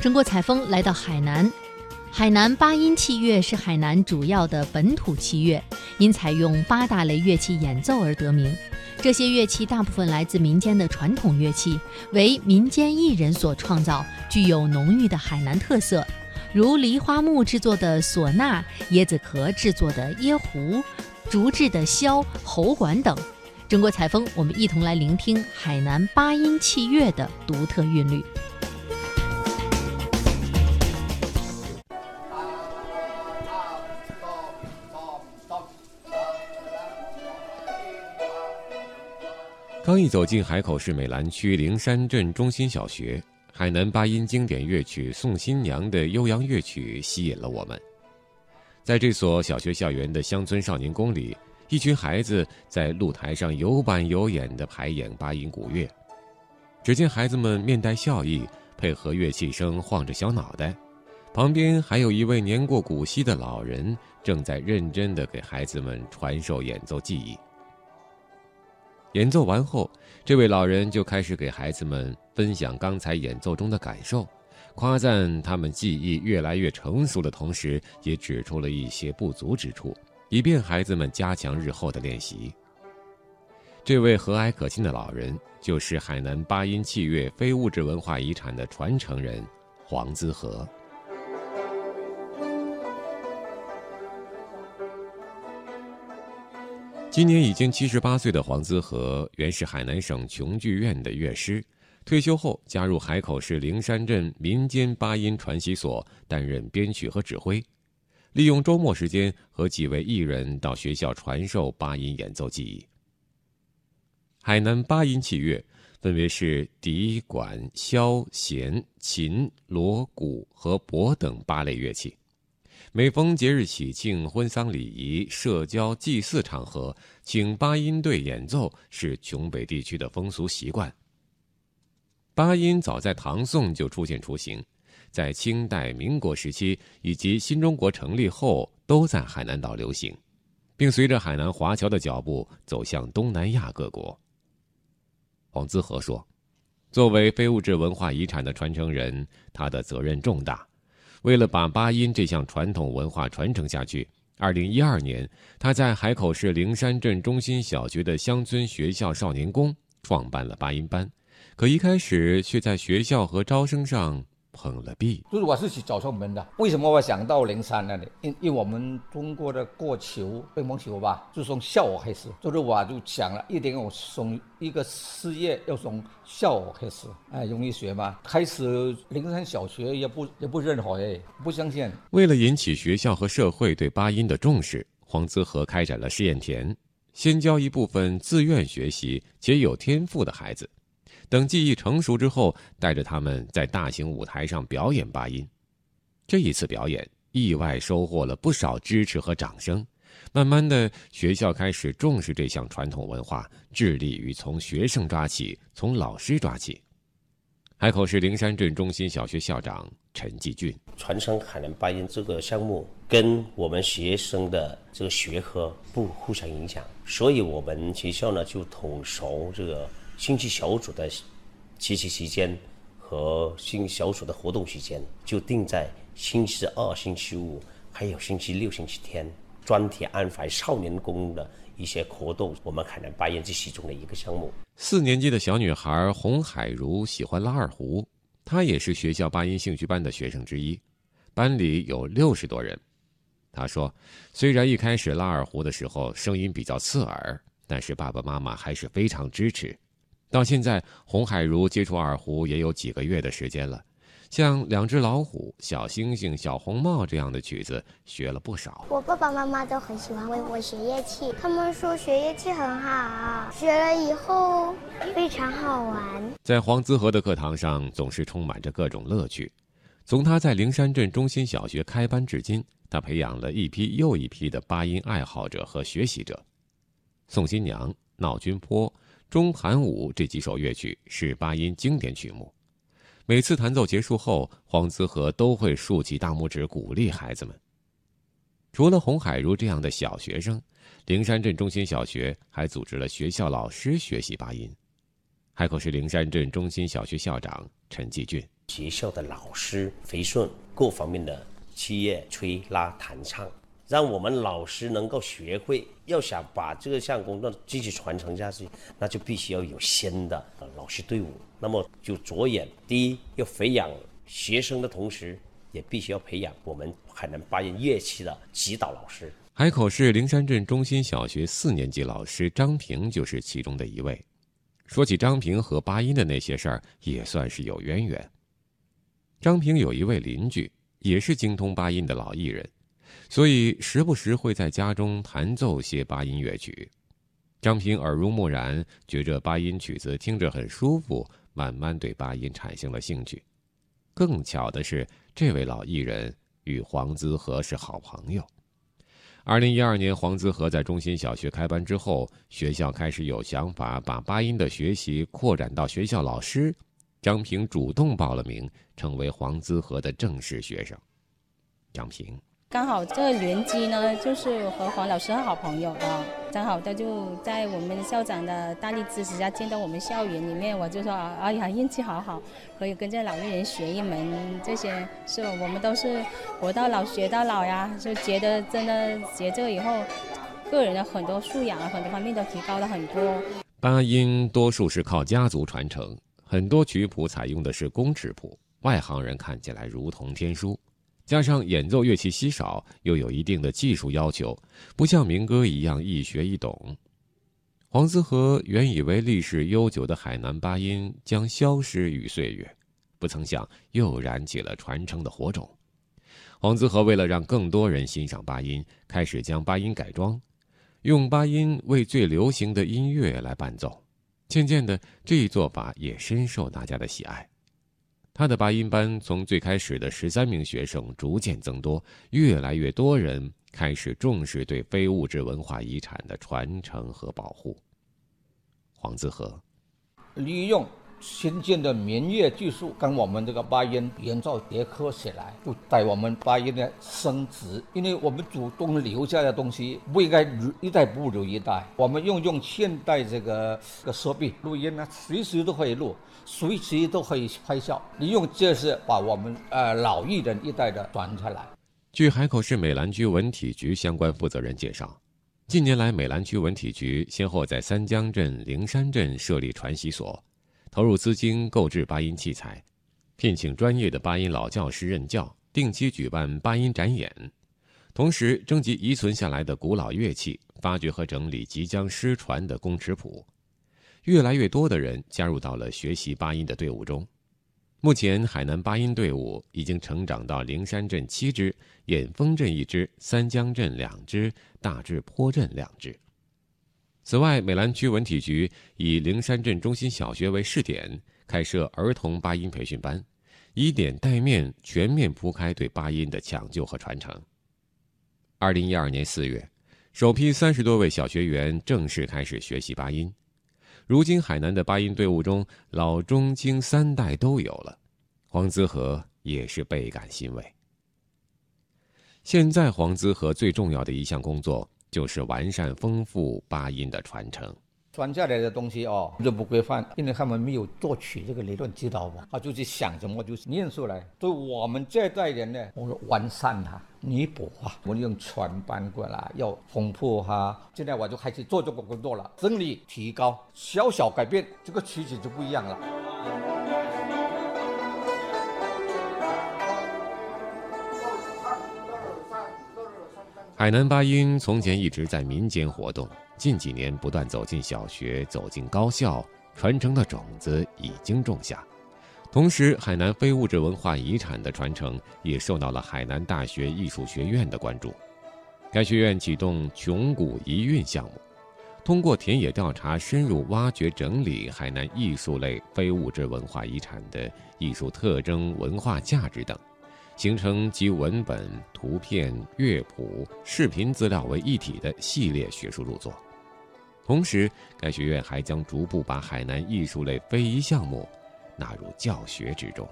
[0.00, 1.50] 中国采风来到海南，
[2.12, 5.62] 海南八音器乐是海南主要的本土器乐，
[5.98, 8.54] 因采用八大类乐器演奏而得名。
[9.00, 11.80] 这些乐器大部分来自民间的传统乐器，
[12.12, 16.06] 为民间艺人所创造，具有浓郁的海南特色，
[16.52, 20.82] 如梨花木制作的唢呐、椰子壳制作的椰壶、
[21.30, 23.16] 竹制的箫、喉管等。
[23.66, 28.22] 中国采风，我们一同来聆听海南八音器乐的独特韵律。
[39.86, 43.22] 刚一走进海口市美兰区灵山镇中心小学，
[43.52, 47.80] 海南八音经典乐曲《送新娘》的悠扬乐曲吸引了我们。
[48.82, 51.36] 在这所小学校园的乡村少年宫里，
[51.68, 55.88] 一群孩子在露台上有板有眼地排演八音古乐。
[56.82, 58.44] 只见孩子们面带笑意，
[58.76, 60.74] 配合乐器声晃着小脑袋，
[61.32, 67.38] 旁边还有一位年过古稀的老人，正在认真地给孩子们传授演奏技艺。
[69.16, 69.90] 演奏完后，
[70.26, 74.28] 这位老人就开始给孩子们分享刚才演奏中的感受，
[74.74, 79.96] 夸赞他们技艺越来越成熟的同时，也指出了一些不足之处，
[80.28, 82.52] 以便孩子们加强日后的练习。
[83.82, 89.42] 这位和蔼可亲的老人，就是海南八音器乐非物质文化遗产的传承人
[89.82, 90.68] 黄资和。
[97.16, 101.64] 今年已经七十八岁的黄资和，原是海南省琼剧院的乐师，
[102.04, 107.64] 退休后加入海口市灵山镇民间八音传习所担任编曲和指挥，
[108.34, 112.86] 利用周末时间和几位艺人到学校传授八音演奏技艺。
[114.42, 115.64] 海南八音器乐
[116.02, 122.14] 分别是笛、管、箫、弦、琴、锣、鼓和钹等八类乐器。
[122.96, 130.90] 每逢节日喜庆、婚丧礼仪、社交祭祀场合，请八音队演奏是琼北地区的风俗习惯。
[132.34, 134.64] 八音早在唐宋就出现雏形，
[135.10, 140.16] 在清代、民国时期以及新中国成立后，都在海南岛流行，
[140.74, 144.18] 并随着海南华侨的脚步走向东南亚各国。
[145.50, 146.26] 黄资和说
[146.90, 150.66] ：“作为非物质文化遗产的传承人，他的责任重大。”
[151.22, 155.28] 为了把八音这项传统文化传承下去，二零一二年，
[155.58, 161.10] 他在海口市灵山镇中心小学的乡村学校少年宫创办了八音班，
[161.56, 164.24] 可一开始却在学校和招生上。
[164.56, 166.44] 碰了壁，就是我是去找上门的。
[166.56, 168.08] 为什么我想到灵山那里？
[168.22, 172.28] 因因为我们中国的过球、乒乓球吧，就从校开始。
[172.42, 178.18] 就是我就想了一点，我从一个事业要从校开始，哎，容易学吗。
[178.24, 181.90] 开始灵山小学也不也不认可哎，不相信。
[182.10, 186.74] 为了引起学校和社会对八音的重视，黄资和开展了试验田，
[187.12, 190.68] 先教一部分自愿学习且有天赋的孩子。
[191.28, 195.46] 等技艺成熟之后，带着他们在大型舞台上表演八音。
[196.26, 199.84] 这一次表演意外收获了不少支持和掌声。
[200.32, 206.80] 慢慢的，学校开始重视这项传统文化，致力于从学生抓起，从老师抓起。
[207.76, 219.88] 海口市灵山镇中心小学校长陈继俊：传承海南八音这个项目跟我们学生的这个学科不互相影响，所以我们学校呢就统筹这个。
[220.16, 221.10] 星期小组的
[221.78, 222.58] 学习时间
[222.98, 227.62] 和新小组的活动时间就定在星期二、星期五，
[227.92, 229.30] 还有星期六、星期天，
[229.64, 232.56] 专题安排少年宫的一些活动。
[232.62, 234.50] 我们海南八音这其中的一个项目。
[234.76, 238.06] 四年级的小女孩洪海如喜欢拉二胡，
[238.44, 240.80] 她也是学校八音兴趣班的学生之一，
[241.34, 242.78] 班里有六十多人。
[243.52, 243.94] 她说，
[244.32, 249.78] 虽然一开始拉二胡的时候声音比较刺耳，但是爸爸妈妈还是非常支持。
[250.30, 253.80] 到现在，洪海如接触二胡也有几个月的时间了，
[254.28, 258.84] 像《两只老虎》《小星星》《小红帽》这样的曲子学了不少。
[258.90, 264.74] 我爸爸妈妈都很喜欢为我学乐器，他们说学乐器很好，学了以后
[265.14, 266.32] 非常好玩。
[266.42, 269.50] 在黄资和的课堂上，总是充满着各种乐趣。
[270.04, 276.34] 从他在灵山镇中心小学开班至今，他培养了一批又一批的八音爱好者和学习者。
[277.32, 278.88] 《宋新娘》《闹军坡》。
[279.28, 282.52] 中盘舞这几首乐曲是八音经典曲目，
[283.26, 287.58] 每次弹奏结束后，黄资和都会竖起大拇指鼓励孩子们。
[288.72, 290.62] 除了洪海如这样的小学生，
[291.06, 294.70] 灵山镇中心小学还组织了学校老师学习八音。
[295.52, 301.44] 海口市灵山镇中心小学校长陈继俊：学校的老师培训各方面的
[301.74, 303.50] 器乐吹拉弹唱，
[303.88, 305.86] 让我们老师能够学会。
[306.06, 310.44] 要想把这项工作继续传承下去，那就必须要有新的
[310.76, 311.32] 老师队伍。
[311.58, 313.90] 那么就着眼第一，要培养
[314.24, 315.36] 学生的同时，
[315.72, 319.32] 也必须要培养我们海南八音乐器的指导老师。
[319.52, 324.24] 海口市灵山镇中心小学四年级老师张平就是其中的一位。
[324.84, 328.30] 说起张平和八音的那些事儿，也算是有渊源。
[329.40, 332.64] 张平有一位邻居，也是精通八音的老艺人，
[333.28, 336.90] 所以时不时会在家中弹奏些八音乐曲。
[337.60, 343.42] 张平耳濡目染，觉着八音曲子听着很舒服，慢慢对八音产生了兴趣。
[344.14, 346.32] 更巧的是，这位老艺人
[346.64, 348.46] 与黄资和是好朋友。
[349.42, 356.74] 二零一二年，黄资和在中心小学开班之后，学校开始有想法把八音的学习扩展到学校老师。
[357.22, 360.96] 张平主动报了名，成为黄资和的正式学生。
[361.92, 362.38] 张平。
[362.68, 372.42] 刚好这个联机呢，就是和黄老师是好朋友的，正好他就在我们校长的大力支持下进到我们校园里面，我就说哎呀，运气好好，
[372.76, 374.90] 可以跟这老艺人学一门这些，
[375.28, 375.50] 是吧？
[375.62, 376.20] 我们都是
[376.60, 380.02] 活到老学到老呀，就觉得真的学这个以后，
[380.68, 383.40] 个人的很多素养啊，很多方面都提高了很多。
[383.78, 386.14] 八音多数是靠家族传承，
[386.44, 390.76] 很多曲谱采用的是公尺谱，外行人看起来如同天书。
[391.26, 394.56] 加上演奏乐器稀少，又有一定的技术要求，
[394.94, 396.96] 不像民歌一样易学易懂。
[397.88, 402.76] 黄思和原以为历史悠久的海南八音将消失于岁月，
[403.18, 405.68] 不曾想又燃起了传承的火种。
[406.60, 410.40] 黄子和为了让更多人欣赏八音，开始将八音改装，
[411.02, 414.00] 用八音为最流行的音乐来伴奏。
[414.48, 417.48] 渐渐的，这一做法也深受大家的喜爱。
[418.38, 427.74] 他的八音班从最开始的十三名学生逐渐增多，越来越多人开始重视对非物质文化遗产的传承和保护。
[428.92, 429.58] 黄子和
[430.34, 430.86] 利用
[431.20, 437.82] 新建的民乐技术，跟我们这个八音演奏结合起来，就带我们八音的升值。
[437.92, 440.42] 因为我们祖宗留下的东西不应该
[440.80, 446.14] 一代不如一代，我们用用现代这个个设备录音呢，随时都可以录。
[446.48, 451.60] 随时都可以拍照，利用这是把我们呃老艺人一代的传下来。
[452.12, 455.20] 据海口市美兰区文体局相关负责人介绍，
[455.66, 460.40] 近年来美兰区文体局先后在三江镇、灵山镇设立传习所，
[460.96, 462.82] 投入资金购置八音器材，
[463.36, 467.30] 聘请专业的八音老教师任教，定期举办八音展演，
[468.14, 473.44] 同时征集遗存下来的古老乐器，发掘和整理即将失传的公尺谱。
[474.22, 477.28] 越来越多的人加入到了学习八音的队伍中。
[478.00, 481.76] 目前，海南八音队伍已经成长到灵山镇七支、
[482.06, 484.50] 演丰镇一支、三江镇两支、
[484.80, 486.18] 大治坡镇两支。
[487.26, 493.20] 此外，美兰区文体局以灵山镇中心小学为试点，开设儿童八音培训班，
[493.74, 497.34] 以点带面，全面铺开对八音的抢救和传承。
[498.58, 499.68] 二零一二年四月，
[500.12, 503.34] 首批三十多位小学员正式开始学习八音。
[504.06, 507.98] 如今，海南的八音队伍中，老中青三代都有了，
[508.46, 510.64] 黄资和也是倍感欣慰。
[512.44, 517.74] 现在，黄资和最重要的一项工作就是完善丰富八音的传承。
[518.12, 522.46] 传下来的东西哦，就不规范，因为他们没有作曲这个理论知道吧？
[522.52, 524.22] 他就去想什么就念出来。
[524.38, 530.78] 对我们这代人呢，我说完善它，弥补啊，我们用传班过来，要丰富哈。
[530.92, 536.75] 现在我就开始做这个工作了，整理提高，小小改变，这个曲子就不一样了。
[543.78, 546.26] 海南八音从前一直在民间活动。
[546.56, 551.84] 近几年不断走进小学，走进高校，传承的种子已经种下。
[552.50, 558.14] 同时，海南非物质文化遗产的传承也受到了海南大学艺术学院的关注。
[558.90, 561.32] 该学院启动“穷古遗韵”项目，
[562.02, 569.78] 通过田野调查，深入挖掘整理海南艺术类非物质文化遗产的艺术特征、文化价值等，
[570.36, 576.32] 形成集文本、图片、乐谱、视频资料为一体的系列学术著作。
[577.24, 581.28] 同时，该学院还将逐步把海南艺术类非遗项目
[581.76, 583.08] 纳入教学之中。